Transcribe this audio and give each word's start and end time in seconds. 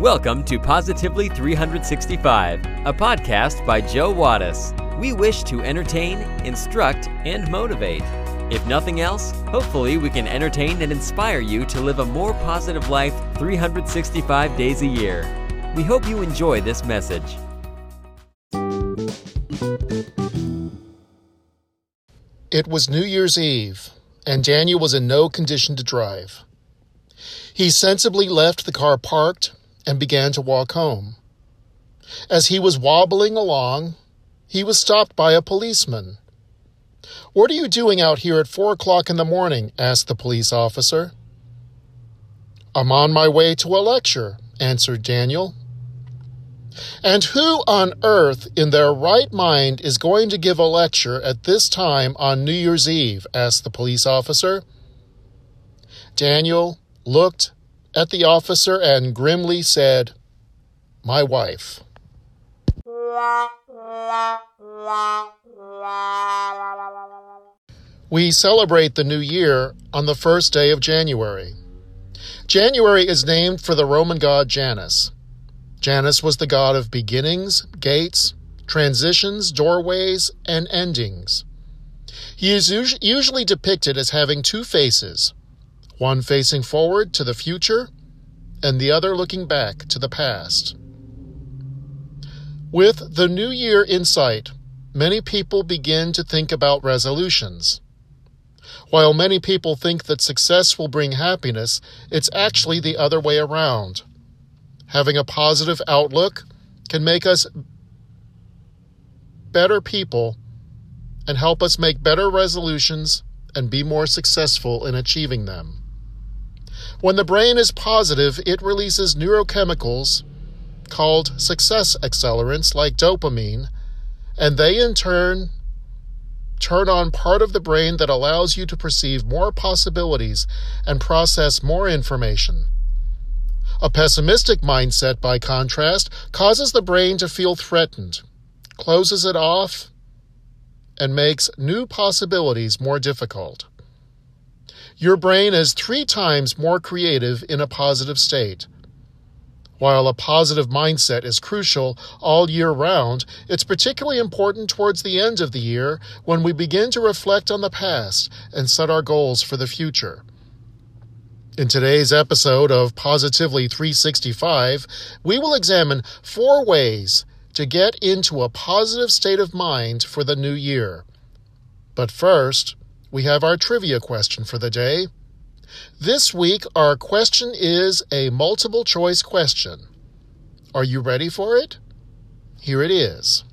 Welcome 0.00 0.44
to 0.44 0.60
Positively 0.60 1.28
365, 1.28 2.64
a 2.86 2.92
podcast 2.92 3.66
by 3.66 3.80
Joe 3.80 4.14
Wattis. 4.14 4.72
We 4.96 5.12
wish 5.12 5.42
to 5.42 5.60
entertain, 5.60 6.20
instruct, 6.46 7.08
and 7.24 7.50
motivate. 7.50 8.04
If 8.48 8.64
nothing 8.68 9.00
else, 9.00 9.32
hopefully 9.48 9.98
we 9.98 10.08
can 10.08 10.28
entertain 10.28 10.82
and 10.82 10.92
inspire 10.92 11.40
you 11.40 11.64
to 11.64 11.80
live 11.80 11.98
a 11.98 12.04
more 12.04 12.32
positive 12.34 12.88
life 12.88 13.12
365 13.38 14.56
days 14.56 14.82
a 14.82 14.86
year. 14.86 15.26
We 15.74 15.82
hope 15.82 16.06
you 16.06 16.22
enjoy 16.22 16.60
this 16.60 16.84
message. 16.84 17.36
It 22.52 22.68
was 22.68 22.88
New 22.88 23.02
Year's 23.02 23.36
Eve, 23.36 23.90
and 24.24 24.44
Daniel 24.44 24.78
was 24.78 24.94
in 24.94 25.08
no 25.08 25.28
condition 25.28 25.74
to 25.74 25.82
drive. 25.82 26.44
He 27.52 27.70
sensibly 27.70 28.28
left 28.28 28.64
the 28.64 28.70
car 28.70 28.96
parked 28.96 29.54
and 29.88 29.98
began 29.98 30.32
to 30.32 30.42
walk 30.42 30.72
home. 30.72 31.16
As 32.28 32.48
he 32.48 32.58
was 32.58 32.78
wobbling 32.78 33.38
along, 33.38 33.94
he 34.46 34.62
was 34.62 34.78
stopped 34.78 35.16
by 35.16 35.32
a 35.32 35.40
policeman. 35.40 36.18
What 37.32 37.50
are 37.50 37.54
you 37.54 37.68
doing 37.68 37.98
out 37.98 38.18
here 38.18 38.38
at 38.38 38.48
four 38.48 38.72
o'clock 38.72 39.08
in 39.08 39.16
the 39.16 39.24
morning? 39.24 39.72
asked 39.78 40.06
the 40.06 40.14
police 40.14 40.52
officer. 40.52 41.12
I'm 42.74 42.92
on 42.92 43.12
my 43.12 43.28
way 43.28 43.54
to 43.56 43.68
a 43.68 43.80
lecture, 43.80 44.36
answered 44.60 45.02
Daniel. 45.02 45.54
And 47.02 47.24
who 47.24 47.62
on 47.66 47.94
earth 48.02 48.46
in 48.54 48.68
their 48.68 48.92
right 48.92 49.32
mind 49.32 49.80
is 49.80 49.96
going 49.96 50.28
to 50.28 50.38
give 50.38 50.58
a 50.58 50.66
lecture 50.66 51.20
at 51.22 51.44
this 51.44 51.66
time 51.70 52.14
on 52.18 52.44
New 52.44 52.52
Year's 52.52 52.86
Eve? 52.86 53.26
asked 53.32 53.64
the 53.64 53.70
police 53.70 54.04
officer. 54.04 54.62
Daniel 56.14 56.78
looked 57.06 57.52
at 57.98 58.10
the 58.10 58.22
officer 58.22 58.80
and 58.80 59.12
grimly 59.12 59.60
said, 59.60 60.12
My 61.04 61.24
wife. 61.24 61.80
We 68.08 68.30
celebrate 68.30 68.94
the 68.94 69.02
new 69.04 69.18
year 69.18 69.74
on 69.92 70.06
the 70.06 70.14
first 70.14 70.52
day 70.52 70.70
of 70.70 70.78
January. 70.78 71.54
January 72.46 73.08
is 73.08 73.26
named 73.26 73.60
for 73.60 73.74
the 73.74 73.84
Roman 73.84 74.18
god 74.18 74.48
Janus. 74.48 75.10
Janus 75.80 76.22
was 76.22 76.36
the 76.36 76.46
god 76.46 76.76
of 76.76 76.92
beginnings, 76.92 77.62
gates, 77.80 78.34
transitions, 78.68 79.50
doorways, 79.50 80.30
and 80.46 80.68
endings. 80.70 81.44
He 82.36 82.52
is 82.52 82.70
usually 83.02 83.44
depicted 83.44 83.98
as 83.98 84.10
having 84.10 84.42
two 84.42 84.62
faces, 84.62 85.34
one 85.98 86.22
facing 86.22 86.62
forward 86.62 87.12
to 87.14 87.24
the 87.24 87.34
future 87.34 87.88
and 88.62 88.80
the 88.80 88.90
other 88.90 89.16
looking 89.16 89.46
back 89.46 89.78
to 89.88 89.98
the 89.98 90.08
past. 90.08 90.76
With 92.70 93.14
the 93.14 93.28
new 93.28 93.50
year 93.50 93.82
in 93.82 94.04
sight, 94.04 94.50
many 94.94 95.20
people 95.20 95.62
begin 95.62 96.12
to 96.12 96.22
think 96.22 96.52
about 96.52 96.84
resolutions. 96.84 97.80
While 98.90 99.14
many 99.14 99.38
people 99.38 99.76
think 99.76 100.04
that 100.04 100.20
success 100.20 100.78
will 100.78 100.88
bring 100.88 101.12
happiness, 101.12 101.80
it's 102.10 102.30
actually 102.34 102.80
the 102.80 102.96
other 102.96 103.20
way 103.20 103.38
around. 103.38 104.02
Having 104.88 105.16
a 105.16 105.24
positive 105.24 105.80
outlook 105.86 106.44
can 106.88 107.04
make 107.04 107.26
us 107.26 107.46
better 109.50 109.80
people 109.80 110.36
and 111.26 111.36
help 111.36 111.62
us 111.62 111.78
make 111.78 112.02
better 112.02 112.30
resolutions 112.30 113.22
and 113.54 113.70
be 113.70 113.82
more 113.82 114.06
successful 114.06 114.86
in 114.86 114.94
achieving 114.94 115.44
them. 115.44 115.77
When 117.00 117.14
the 117.14 117.24
brain 117.24 117.58
is 117.58 117.70
positive, 117.70 118.40
it 118.44 118.60
releases 118.60 119.14
neurochemicals 119.14 120.24
called 120.88 121.40
success 121.40 121.96
accelerants 122.02 122.74
like 122.74 122.96
dopamine, 122.96 123.68
and 124.36 124.56
they 124.56 124.80
in 124.80 124.94
turn 124.94 125.50
turn 126.58 126.88
on 126.88 127.12
part 127.12 127.40
of 127.40 127.52
the 127.52 127.60
brain 127.60 127.98
that 127.98 128.10
allows 128.10 128.56
you 128.56 128.66
to 128.66 128.76
perceive 128.76 129.24
more 129.24 129.52
possibilities 129.52 130.44
and 130.84 131.00
process 131.00 131.62
more 131.62 131.88
information. 131.88 132.64
A 133.80 133.88
pessimistic 133.88 134.60
mindset, 134.60 135.20
by 135.20 135.38
contrast, 135.38 136.10
causes 136.32 136.72
the 136.72 136.82
brain 136.82 137.16
to 137.18 137.28
feel 137.28 137.54
threatened, 137.54 138.22
closes 138.76 139.24
it 139.24 139.36
off, 139.36 139.86
and 140.98 141.14
makes 141.14 141.48
new 141.56 141.86
possibilities 141.86 142.80
more 142.80 142.98
difficult. 142.98 143.66
Your 145.00 145.16
brain 145.16 145.54
is 145.54 145.74
three 145.74 146.04
times 146.04 146.58
more 146.58 146.80
creative 146.80 147.44
in 147.48 147.60
a 147.60 147.68
positive 147.68 148.18
state. 148.18 148.66
While 149.78 150.08
a 150.08 150.12
positive 150.12 150.66
mindset 150.66 151.24
is 151.24 151.38
crucial 151.38 151.96
all 152.20 152.50
year 152.50 152.72
round, 152.72 153.24
it's 153.48 153.62
particularly 153.62 154.18
important 154.18 154.68
towards 154.68 155.04
the 155.04 155.20
end 155.20 155.40
of 155.40 155.52
the 155.52 155.60
year 155.60 156.00
when 156.24 156.42
we 156.42 156.52
begin 156.52 156.90
to 156.90 157.00
reflect 157.00 157.48
on 157.48 157.60
the 157.60 157.70
past 157.70 158.32
and 158.52 158.68
set 158.68 158.90
our 158.90 159.02
goals 159.02 159.40
for 159.40 159.56
the 159.56 159.68
future. 159.68 160.24
In 161.56 161.68
today's 161.68 162.12
episode 162.12 162.72
of 162.72 162.96
Positively 162.96 163.68
365, 163.68 164.84
we 165.22 165.38
will 165.38 165.54
examine 165.54 166.02
four 166.24 166.64
ways 166.64 167.24
to 167.54 167.66
get 167.66 167.94
into 168.02 168.42
a 168.42 168.48
positive 168.48 169.12
state 169.12 169.38
of 169.38 169.54
mind 169.54 170.02
for 170.02 170.24
the 170.24 170.36
new 170.36 170.52
year. 170.52 171.04
But 171.94 172.10
first, 172.10 172.74
we 173.10 173.22
have 173.22 173.42
our 173.42 173.56
trivia 173.56 174.00
question 174.00 174.44
for 174.44 174.58
the 174.58 174.70
day. 174.70 175.06
This 176.00 176.34
week, 176.34 176.64
our 176.74 176.96
question 176.96 177.52
is 177.54 178.02
a 178.12 178.30
multiple 178.30 178.84
choice 178.84 179.22
question. 179.22 179.88
Are 180.74 180.84
you 180.84 181.00
ready 181.00 181.28
for 181.28 181.56
it? 181.56 181.78
Here 182.60 182.82
it 182.82 182.90
is. 182.90 183.44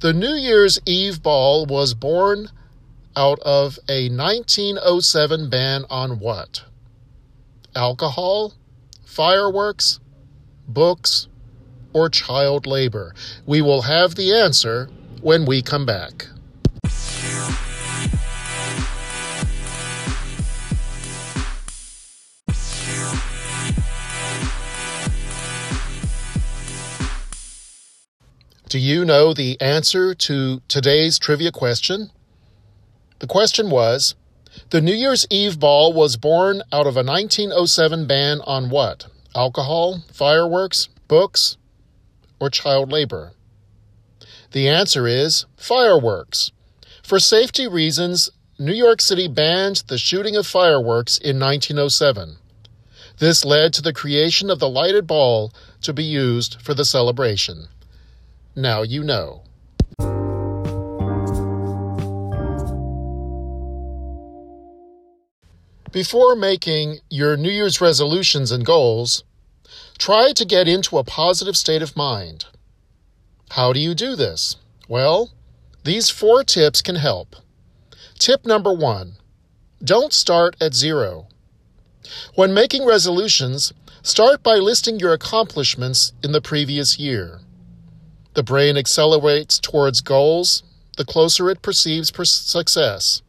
The 0.00 0.12
New 0.12 0.34
Year's 0.34 0.78
Eve 0.86 1.22
ball 1.22 1.66
was 1.66 1.94
born 1.94 2.48
out 3.16 3.40
of 3.40 3.78
a 3.88 4.08
1907 4.08 5.50
ban 5.50 5.84
on 5.90 6.20
what? 6.20 6.64
Alcohol, 7.74 8.54
fireworks, 9.04 10.00
books, 10.68 11.28
or 11.92 12.08
child 12.08 12.66
labor? 12.66 13.14
We 13.46 13.62
will 13.62 13.82
have 13.82 14.14
the 14.14 14.32
answer 14.32 14.88
when 15.20 15.44
we 15.44 15.60
come 15.60 15.84
back. 15.84 16.28
Do 28.70 28.78
you 28.78 29.04
know 29.04 29.34
the 29.34 29.60
answer 29.60 30.14
to 30.14 30.62
today's 30.68 31.18
trivia 31.18 31.50
question? 31.50 32.12
The 33.18 33.26
question 33.26 33.68
was 33.68 34.14
The 34.70 34.80
New 34.80 34.94
Year's 34.94 35.26
Eve 35.28 35.58
ball 35.58 35.92
was 35.92 36.16
born 36.16 36.62
out 36.72 36.86
of 36.86 36.96
a 36.96 37.02
1907 37.02 38.06
ban 38.06 38.40
on 38.42 38.70
what? 38.70 39.08
Alcohol, 39.34 40.04
fireworks, 40.12 40.88
books, 41.08 41.56
or 42.38 42.48
child 42.48 42.92
labor? 42.92 43.32
The 44.52 44.68
answer 44.68 45.08
is 45.08 45.46
fireworks. 45.56 46.52
For 47.02 47.18
safety 47.18 47.66
reasons, 47.66 48.30
New 48.56 48.72
York 48.72 49.00
City 49.00 49.26
banned 49.26 49.82
the 49.88 49.98
shooting 49.98 50.36
of 50.36 50.46
fireworks 50.46 51.18
in 51.18 51.40
1907. 51.40 52.36
This 53.18 53.44
led 53.44 53.72
to 53.72 53.82
the 53.82 53.92
creation 53.92 54.48
of 54.48 54.60
the 54.60 54.70
lighted 54.70 55.08
ball 55.08 55.52
to 55.82 55.92
be 55.92 56.04
used 56.04 56.62
for 56.62 56.72
the 56.72 56.84
celebration. 56.84 57.66
Now 58.56 58.82
you 58.82 59.04
know. 59.04 59.42
Before 65.92 66.36
making 66.36 66.98
your 67.08 67.36
New 67.36 67.50
Year's 67.50 67.80
resolutions 67.80 68.52
and 68.52 68.64
goals, 68.64 69.24
try 69.98 70.32
to 70.32 70.44
get 70.44 70.68
into 70.68 70.98
a 70.98 71.04
positive 71.04 71.56
state 71.56 71.82
of 71.82 71.96
mind. 71.96 72.46
How 73.50 73.72
do 73.72 73.80
you 73.80 73.94
do 73.94 74.14
this? 74.14 74.56
Well, 74.88 75.32
these 75.82 76.10
four 76.10 76.44
tips 76.44 76.82
can 76.82 76.96
help. 76.96 77.36
Tip 78.18 78.44
number 78.44 78.72
one 78.72 79.16
don't 79.82 80.12
start 80.12 80.56
at 80.60 80.74
zero. 80.74 81.26
When 82.34 82.52
making 82.52 82.84
resolutions, 82.84 83.72
start 84.02 84.42
by 84.42 84.56
listing 84.56 84.98
your 84.98 85.12
accomplishments 85.12 86.12
in 86.22 86.32
the 86.32 86.40
previous 86.40 86.98
year. 86.98 87.40
The 88.34 88.42
brain 88.42 88.76
accelerates 88.76 89.58
towards 89.58 90.00
goals 90.00 90.62
the 90.96 91.04
closer 91.04 91.48
it 91.50 91.62
perceives 91.62 92.10
per- 92.10 92.24
success. 92.24 93.22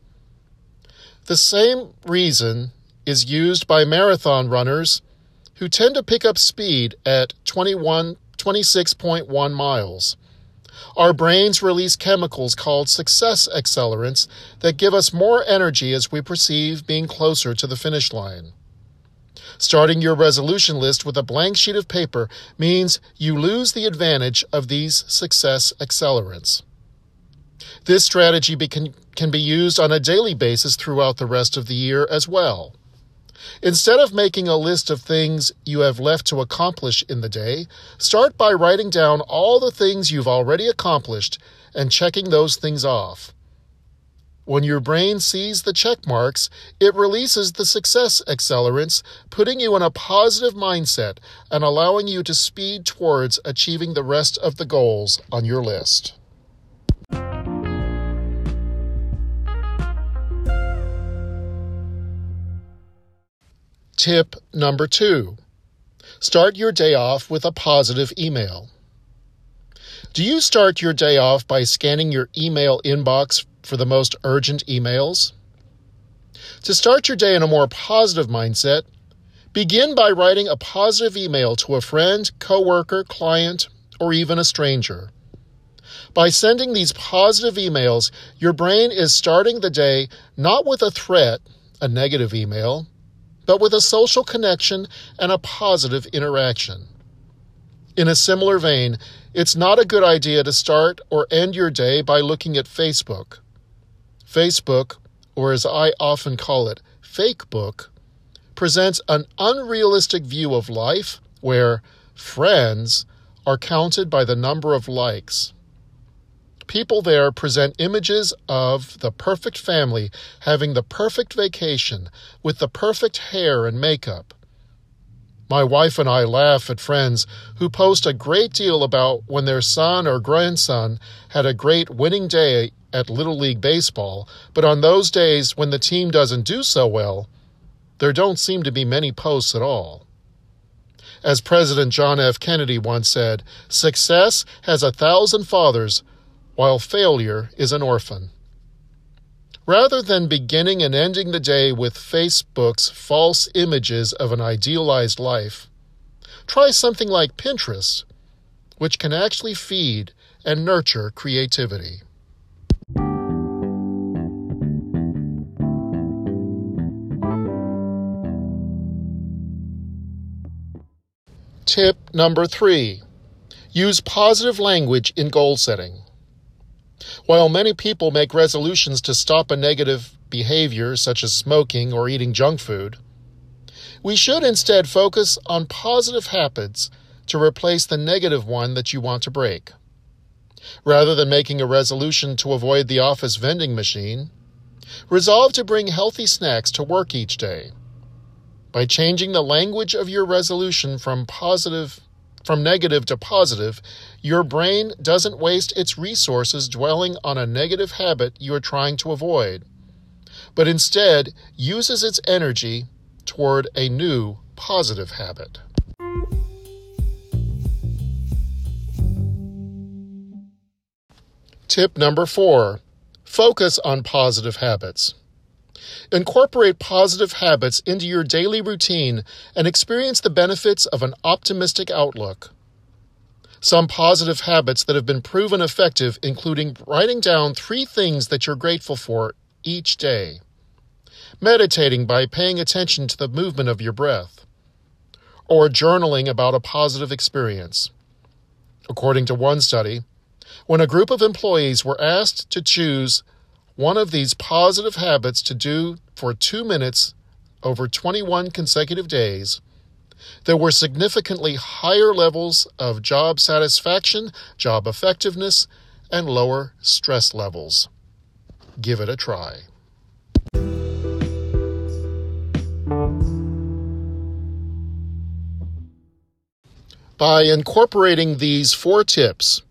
The 1.25 1.37
same 1.37 1.93
reason 2.05 2.71
is 3.05 3.31
used 3.31 3.65
by 3.65 3.85
marathon 3.85 4.49
runners 4.49 5.01
who 5.55 5.69
tend 5.69 5.95
to 5.95 6.03
pick 6.03 6.25
up 6.25 6.37
speed 6.37 6.95
at 7.05 7.33
21, 7.45 8.17
26.1 8.37 9.53
miles. 9.53 10.17
Our 10.97 11.13
brains 11.13 11.61
release 11.61 11.95
chemicals 11.95 12.55
called 12.55 12.89
success 12.89 13.47
accelerants 13.55 14.27
that 14.59 14.77
give 14.77 14.93
us 14.93 15.13
more 15.13 15.43
energy 15.47 15.93
as 15.93 16.11
we 16.11 16.21
perceive 16.21 16.87
being 16.87 17.07
closer 17.07 17.53
to 17.53 17.67
the 17.67 17.75
finish 17.75 18.11
line. 18.11 18.53
Starting 19.61 20.01
your 20.01 20.15
resolution 20.15 20.77
list 20.77 21.05
with 21.05 21.15
a 21.15 21.21
blank 21.21 21.55
sheet 21.55 21.75
of 21.75 21.87
paper 21.87 22.27
means 22.57 22.99
you 23.17 23.37
lose 23.37 23.73
the 23.73 23.85
advantage 23.85 24.43
of 24.51 24.69
these 24.69 25.05
success 25.07 25.71
accelerants. 25.79 26.63
This 27.85 28.03
strategy 28.03 28.57
can, 28.67 28.95
can 29.15 29.29
be 29.29 29.39
used 29.39 29.79
on 29.79 29.91
a 29.91 29.99
daily 29.99 30.33
basis 30.33 30.75
throughout 30.75 31.17
the 31.17 31.27
rest 31.27 31.57
of 31.57 31.67
the 31.67 31.75
year 31.75 32.07
as 32.09 32.27
well. 32.27 32.73
Instead 33.61 33.99
of 33.99 34.15
making 34.15 34.47
a 34.47 34.57
list 34.57 34.89
of 34.89 34.99
things 34.99 35.51
you 35.63 35.81
have 35.81 35.99
left 35.99 36.25
to 36.25 36.41
accomplish 36.41 37.03
in 37.07 37.21
the 37.21 37.29
day, 37.29 37.67
start 37.99 38.35
by 38.39 38.51
writing 38.51 38.89
down 38.89 39.21
all 39.21 39.59
the 39.59 39.69
things 39.69 40.11
you've 40.11 40.27
already 40.27 40.67
accomplished 40.67 41.37
and 41.75 41.91
checking 41.91 42.31
those 42.31 42.55
things 42.55 42.83
off. 42.83 43.31
When 44.45 44.63
your 44.63 44.79
brain 44.79 45.19
sees 45.19 45.61
the 45.61 45.73
check 45.73 46.07
marks, 46.07 46.49
it 46.79 46.95
releases 46.95 47.51
the 47.51 47.65
success 47.65 48.23
accelerants, 48.27 49.03
putting 49.29 49.59
you 49.59 49.75
in 49.75 49.83
a 49.83 49.91
positive 49.91 50.55
mindset 50.55 51.19
and 51.51 51.63
allowing 51.63 52.07
you 52.07 52.23
to 52.23 52.33
speed 52.33 52.85
towards 52.85 53.39
achieving 53.45 53.93
the 53.93 54.03
rest 54.03 54.39
of 54.39 54.57
the 54.57 54.65
goals 54.65 55.21
on 55.31 55.45
your 55.45 55.63
list. 55.63 56.13
Tip 63.95 64.35
number 64.51 64.87
two 64.87 65.37
start 66.19 66.55
your 66.55 66.71
day 66.71 66.95
off 66.95 67.29
with 67.29 67.45
a 67.45 67.51
positive 67.51 68.11
email. 68.17 68.69
Do 70.13 70.23
you 70.23 70.41
start 70.41 70.81
your 70.81 70.93
day 70.93 71.17
off 71.17 71.47
by 71.47 71.63
scanning 71.63 72.11
your 72.11 72.27
email 72.35 72.81
inbox 72.83 73.45
for 73.63 73.77
the 73.77 73.85
most 73.85 74.15
urgent 74.23 74.65
emails? 74.67 75.33
To 76.63 76.73
start 76.73 77.07
your 77.07 77.17
day 77.17 77.35
in 77.35 77.43
a 77.43 77.47
more 77.47 77.67
positive 77.67 78.27
mindset, 78.27 78.83
begin 79.53 79.95
by 79.95 80.11
writing 80.11 80.47
a 80.47 80.57
positive 80.57 81.17
email 81.17 81.55
to 81.57 81.75
a 81.75 81.81
friend, 81.81 82.29
coworker, 82.39 83.03
client, 83.03 83.67
or 83.99 84.13
even 84.13 84.39
a 84.39 84.43
stranger. 84.43 85.09
By 86.13 86.29
sending 86.29 86.73
these 86.73 86.93
positive 86.93 87.55
emails, 87.55 88.11
your 88.37 88.53
brain 88.53 88.91
is 88.91 89.13
starting 89.13 89.59
the 89.59 89.69
day 89.69 90.07
not 90.37 90.65
with 90.65 90.81
a 90.81 90.91
threat, 90.91 91.41
a 91.81 91.87
negative 91.87 92.33
email, 92.33 92.87
but 93.45 93.59
with 93.59 93.73
a 93.73 93.81
social 93.81 94.23
connection 94.23 94.87
and 95.19 95.31
a 95.31 95.37
positive 95.37 96.05
interaction. 96.07 96.87
In 97.97 98.07
a 98.07 98.15
similar 98.15 98.57
vein, 98.57 98.97
it's 99.33 99.55
not 99.55 99.79
a 99.79 99.85
good 99.85 100.03
idea 100.03 100.43
to 100.43 100.53
start 100.53 101.01
or 101.09 101.27
end 101.29 101.55
your 101.55 101.69
day 101.69 102.01
by 102.01 102.19
looking 102.19 102.55
at 102.55 102.65
Facebook. 102.65 103.39
Facebook, 104.31 104.95
or 105.35 105.51
as 105.51 105.65
I 105.65 105.91
often 105.99 106.37
call 106.37 106.69
it, 106.69 106.81
fake 107.01 107.49
book, 107.49 107.91
presents 108.55 109.01
an 109.09 109.25
unrealistic 109.37 110.23
view 110.23 110.53
of 110.53 110.69
life 110.69 111.19
where 111.41 111.81
friends 112.15 113.05
are 113.45 113.57
counted 113.57 114.09
by 114.09 114.23
the 114.23 114.35
number 114.35 114.73
of 114.73 114.87
likes. 114.87 115.51
People 116.67 117.01
there 117.01 117.31
present 117.33 117.75
images 117.79 118.33
of 118.47 118.99
the 118.99 119.11
perfect 119.11 119.57
family 119.57 120.09
having 120.41 120.73
the 120.73 120.83
perfect 120.83 121.33
vacation 121.33 122.09
with 122.41 122.59
the 122.59 122.69
perfect 122.69 123.17
hair 123.17 123.65
and 123.65 123.81
makeup. 123.81 124.33
My 125.51 125.65
wife 125.65 125.99
and 125.99 126.07
I 126.07 126.23
laugh 126.23 126.69
at 126.69 126.79
friends 126.79 127.27
who 127.57 127.69
post 127.69 128.05
a 128.05 128.13
great 128.13 128.53
deal 128.53 128.83
about 128.83 129.23
when 129.27 129.43
their 129.43 129.61
son 129.61 130.07
or 130.07 130.17
grandson 130.17 130.97
had 131.27 131.45
a 131.45 131.53
great 131.53 131.89
winning 131.89 132.29
day 132.29 132.71
at 132.93 133.09
Little 133.09 133.37
League 133.37 133.59
Baseball, 133.59 134.29
but 134.53 134.63
on 134.63 134.79
those 134.79 135.11
days 135.11 135.57
when 135.57 135.69
the 135.69 135.77
team 135.77 136.09
doesn't 136.09 136.43
do 136.43 136.63
so 136.63 136.87
well, 136.87 137.27
there 137.97 138.13
don't 138.13 138.39
seem 138.39 138.63
to 138.63 138.71
be 138.71 138.85
many 138.85 139.11
posts 139.11 139.53
at 139.53 139.61
all. 139.61 140.07
As 141.21 141.41
President 141.41 141.91
John 141.91 142.17
F. 142.17 142.39
Kennedy 142.39 142.77
once 142.77 143.09
said, 143.09 143.43
success 143.67 144.45
has 144.61 144.83
a 144.83 144.93
thousand 144.93 145.49
fathers, 145.49 146.01
while 146.55 146.79
failure 146.79 147.49
is 147.57 147.73
an 147.73 147.81
orphan. 147.81 148.29
Rather 149.71 150.01
than 150.01 150.27
beginning 150.27 150.83
and 150.83 150.93
ending 150.93 151.31
the 151.31 151.39
day 151.39 151.71
with 151.71 151.93
Facebook's 151.93 152.89
false 152.89 153.47
images 153.55 154.11
of 154.11 154.33
an 154.33 154.41
idealized 154.41 155.17
life, 155.17 155.67
try 156.45 156.71
something 156.71 157.07
like 157.07 157.37
Pinterest, 157.37 158.03
which 158.79 158.99
can 158.99 159.13
actually 159.13 159.53
feed 159.53 160.11
and 160.43 160.65
nurture 160.65 161.09
creativity. 161.15 162.01
Tip 171.63 172.13
number 172.13 172.45
three 172.45 173.03
use 173.71 174.01
positive 174.01 174.59
language 174.59 175.13
in 175.15 175.29
goal 175.29 175.55
setting. 175.55 176.01
While 177.25 177.49
many 177.49 177.73
people 177.73 178.11
make 178.11 178.33
resolutions 178.33 179.01
to 179.01 179.15
stop 179.15 179.51
a 179.51 179.55
negative 179.55 180.17
behavior, 180.29 180.95
such 180.95 181.23
as 181.23 181.33
smoking 181.33 181.93
or 181.93 182.09
eating 182.09 182.33
junk 182.33 182.59
food, 182.59 182.97
we 184.03 184.15
should 184.15 184.43
instead 184.43 184.89
focus 184.89 185.37
on 185.45 185.67
positive 185.67 186.27
habits 186.27 186.89
to 187.27 187.41
replace 187.41 187.85
the 187.85 187.97
negative 187.97 188.45
one 188.45 188.73
that 188.73 188.93
you 188.93 189.01
want 189.01 189.23
to 189.23 189.31
break. 189.31 189.71
Rather 190.83 191.15
than 191.15 191.29
making 191.29 191.61
a 191.61 191.65
resolution 191.65 192.35
to 192.37 192.53
avoid 192.53 192.87
the 192.87 192.99
office 192.99 193.35
vending 193.35 193.75
machine, 193.75 194.29
resolve 195.09 195.53
to 195.53 195.63
bring 195.63 195.87
healthy 195.87 196.25
snacks 196.25 196.71
to 196.71 196.83
work 196.83 197.15
each 197.15 197.37
day. 197.37 197.71
By 198.71 198.85
changing 198.85 199.31
the 199.31 199.43
language 199.43 199.93
of 199.93 200.09
your 200.09 200.25
resolution 200.25 200.97
from 200.97 201.25
positive 201.25 201.99
from 202.51 202.63
negative 202.63 203.05
to 203.05 203.15
positive, 203.15 203.81
your 204.19 204.43
brain 204.43 204.91
doesn't 205.01 205.39
waste 205.39 205.71
its 205.77 205.97
resources 205.97 206.67
dwelling 206.67 207.15
on 207.23 207.37
a 207.37 207.45
negative 207.45 207.91
habit 207.91 208.33
you 208.41 208.53
are 208.53 208.59
trying 208.59 208.97
to 208.97 209.13
avoid, 209.13 209.63
but 210.53 210.67
instead 210.67 211.33
uses 211.55 212.03
its 212.03 212.19
energy 212.27 212.87
toward 213.23 213.69
a 213.73 213.87
new 213.87 214.37
positive 214.57 215.11
habit. 215.11 215.59
Tip 221.69 221.97
number 221.97 222.25
four 222.25 222.81
focus 223.23 223.79
on 223.79 224.03
positive 224.03 224.57
habits. 224.57 225.13
Incorporate 226.11 226.79
positive 226.79 227.33
habits 227.33 227.79
into 227.85 228.07
your 228.07 228.23
daily 228.23 228.61
routine 228.61 229.23
and 229.55 229.67
experience 229.67 230.21
the 230.21 230.29
benefits 230.29 230.85
of 230.87 231.03
an 231.03 231.13
optimistic 231.23 231.89
outlook. 231.89 232.51
Some 233.59 233.87
positive 233.87 234.41
habits 234.41 234.83
that 234.83 234.95
have 234.95 235.05
been 235.05 235.21
proven 235.21 235.61
effective, 235.61 236.17
including 236.23 236.77
writing 236.87 237.19
down 237.19 237.53
three 237.53 237.85
things 237.85 238.27
that 238.29 238.47
you're 238.47 238.55
grateful 238.55 238.95
for 238.95 239.35
each 239.63 239.97
day, 239.97 240.39
meditating 241.39 242.07
by 242.07 242.25
paying 242.25 242.59
attention 242.59 243.07
to 243.07 243.17
the 243.17 243.27
movement 243.27 243.69
of 243.69 243.79
your 243.79 243.93
breath, 243.93 244.45
or 245.47 245.69
journaling 245.69 246.27
about 246.27 246.55
a 246.55 246.59
positive 246.59 247.11
experience. 247.11 247.91
According 248.89 249.25
to 249.27 249.35
one 249.35 249.61
study, 249.61 250.01
when 250.65 250.81
a 250.81 250.87
group 250.87 251.11
of 251.11 251.21
employees 251.21 251.85
were 251.85 252.01
asked 252.01 252.49
to 252.49 252.61
choose 252.61 253.23
one 253.81 253.97
of 253.97 254.11
these 254.11 254.35
positive 254.35 254.93
habits 254.93 255.41
to 255.41 255.55
do 255.55 255.97
for 256.15 256.35
two 256.35 256.63
minutes 256.63 257.15
over 257.63 257.87
21 257.87 258.51
consecutive 258.51 259.07
days, 259.07 259.59
there 260.45 260.55
were 260.55 260.69
significantly 260.69 261.55
higher 261.55 262.13
levels 262.13 262.67
of 262.77 263.01
job 263.01 263.39
satisfaction, 263.39 264.31
job 264.55 264.85
effectiveness, 264.85 265.67
and 266.11 266.29
lower 266.29 266.73
stress 266.79 267.33
levels. 267.33 267.89
Give 268.79 268.99
it 268.99 269.09
a 269.09 269.15
try. 269.15 269.61
By 277.17 277.43
incorporating 277.45 278.37
these 278.37 278.73
four 278.73 279.03
tips, 279.03 279.63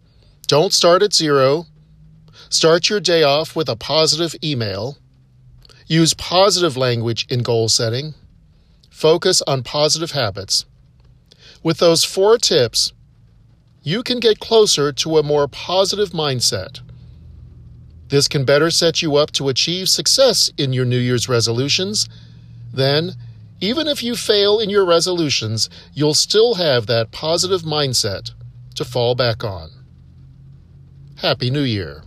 don't 0.48 0.72
start 0.72 1.00
at 1.04 1.12
zero, 1.12 1.66
Start 2.52 2.90
your 2.90 2.98
day 2.98 3.22
off 3.22 3.54
with 3.54 3.68
a 3.68 3.76
positive 3.76 4.34
email. 4.42 4.98
Use 5.86 6.14
positive 6.14 6.76
language 6.76 7.24
in 7.30 7.44
goal 7.44 7.68
setting. 7.68 8.14
Focus 8.90 9.40
on 9.42 9.62
positive 9.62 10.10
habits. 10.10 10.64
With 11.62 11.78
those 11.78 12.02
four 12.02 12.38
tips, 12.38 12.92
you 13.84 14.02
can 14.02 14.18
get 14.18 14.40
closer 14.40 14.90
to 14.90 15.16
a 15.16 15.22
more 15.22 15.46
positive 15.46 16.10
mindset. 16.10 16.80
This 18.08 18.26
can 18.26 18.44
better 18.44 18.72
set 18.72 19.00
you 19.00 19.14
up 19.14 19.30
to 19.32 19.48
achieve 19.48 19.88
success 19.88 20.50
in 20.58 20.72
your 20.72 20.84
New 20.84 20.98
Year's 20.98 21.28
resolutions. 21.28 22.08
Then, 22.74 23.12
even 23.60 23.86
if 23.86 24.02
you 24.02 24.16
fail 24.16 24.58
in 24.58 24.70
your 24.70 24.84
resolutions, 24.84 25.70
you'll 25.94 26.14
still 26.14 26.54
have 26.54 26.86
that 26.86 27.12
positive 27.12 27.62
mindset 27.62 28.32
to 28.74 28.84
fall 28.84 29.14
back 29.14 29.44
on. 29.44 29.70
Happy 31.18 31.48
New 31.48 31.62
Year. 31.62 32.02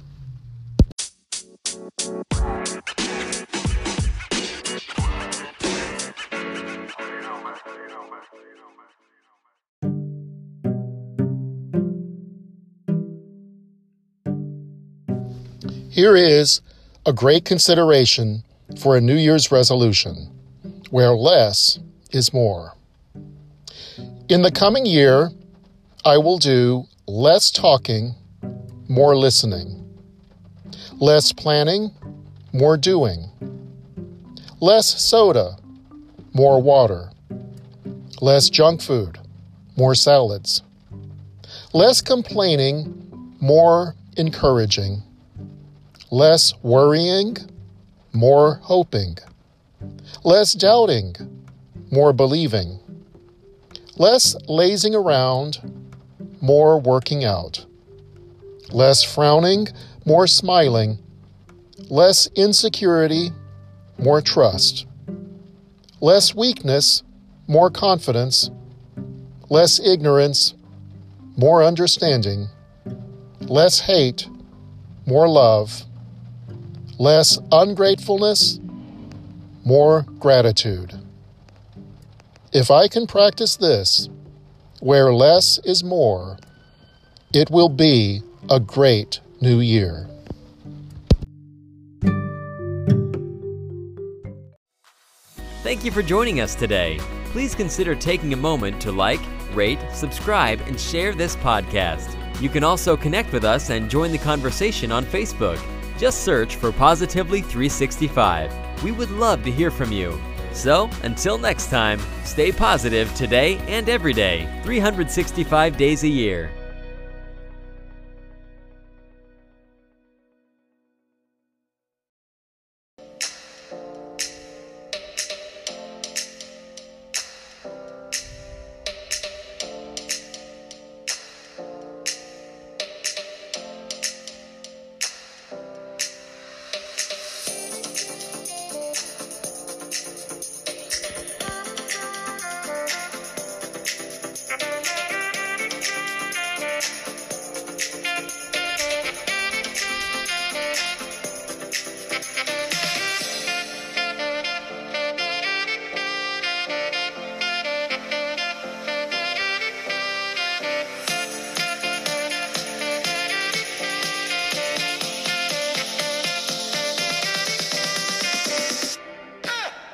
Here 15.94 16.16
is 16.16 16.62
a 17.06 17.14
great 17.14 17.46
consideration 17.46 18.44
for 18.80 18.98
a 18.98 19.02
New 19.02 19.16
Year's 19.16 19.52
resolution 19.52 20.28
where 20.90 21.14
less 21.14 21.78
is 22.10 22.34
more. 22.34 22.74
In 24.28 24.42
the 24.42 24.50
coming 24.50 24.88
year, 24.88 25.30
I 26.04 26.18
will 26.18 26.40
do 26.40 26.86
less 27.06 27.52
talking, 27.52 28.16
more 28.90 29.16
listening, 29.16 29.88
less 30.94 31.32
planning, 31.32 31.92
more 32.52 32.76
doing, 32.76 33.30
less 34.60 35.00
soda, 35.00 35.58
more 36.34 36.60
water, 36.60 37.12
less 38.20 38.50
junk 38.50 38.82
food, 38.82 39.20
more 39.78 39.94
salads, 39.94 40.64
less 41.72 42.02
complaining, 42.02 43.36
more 43.40 43.94
encouraging, 44.18 45.04
less 46.14 46.54
worrying, 46.62 47.36
more 48.14 48.60
hoping, 48.62 49.18
less 50.24 50.54
doubting, 50.54 51.16
more 51.90 52.14
believing, 52.14 52.78
less 53.98 54.36
lazing 54.48 54.94
around, 54.94 55.58
more 56.40 56.80
working 56.80 57.26
out, 57.26 57.66
less 58.72 59.02
frowning, 59.02 59.68
more 60.06 60.28
smiling, 60.28 61.00
less 61.90 62.28
insecurity, 62.36 63.32
more 63.98 64.22
trust, 64.22 64.86
less 66.00 66.36
weakness, 66.36 67.02
more 67.48 67.72
confidence, 67.72 68.52
less 69.50 69.80
ignorance, 69.80 70.54
more 71.36 71.64
understanding, 71.64 72.50
less 73.40 73.80
hate, 73.80 74.28
more 75.08 75.28
love, 75.28 75.86
less 77.00 77.40
ungratefulness, 77.52 78.60
more 79.66 80.06
gratitude. 80.20 80.94
If 82.52 82.70
I 82.70 82.88
can 82.88 83.08
practice 83.08 83.56
this, 83.56 84.10
where 84.80 85.14
less 85.14 85.60
is 85.66 85.84
more, 85.84 86.38
it 87.34 87.50
will 87.50 87.70
be 87.70 88.22
a 88.50 88.60
great 88.60 89.22
new 89.42 89.60
year. 89.60 90.08
Thank 95.64 95.86
you 95.86 95.92
for 95.92 96.04
joining 96.04 96.42
us 96.42 96.56
today. 96.56 97.00
Please 97.32 97.56
consider 97.56 97.96
taking 97.96 98.34
a 98.34 98.38
moment 98.38 98.82
to 98.82 98.92
like, 98.92 99.22
rate, 99.54 99.80
subscribe, 99.94 100.60
and 100.68 100.80
share 100.80 101.16
this 101.16 101.36
podcast. 101.38 102.16
You 102.42 102.50
can 102.50 102.64
also 102.64 102.98
connect 102.98 103.32
with 103.32 103.46
us 103.46 103.70
and 103.70 103.90
join 103.90 104.12
the 104.12 104.18
conversation 104.18 104.92
on 104.92 105.06
Facebook. 105.06 105.60
Just 106.04 106.26
search 106.26 106.58
for 106.58 106.74
Positively 106.74 107.40
365. 107.40 108.84
We 108.84 108.92
would 108.92 109.10
love 109.10 109.42
to 109.44 109.50
hear 109.50 109.72
from 109.72 109.94
you. 109.94 110.20
So, 110.52 110.90
until 111.04 111.38
next 111.38 111.70
time, 111.70 111.98
stay 112.26 112.52
positive 112.52 113.16
today 113.16 113.58
and 113.70 113.88
every 113.88 114.12
day, 114.12 114.50
365 114.64 115.78
days 115.78 116.04
a 116.04 116.10
year. 116.10 116.52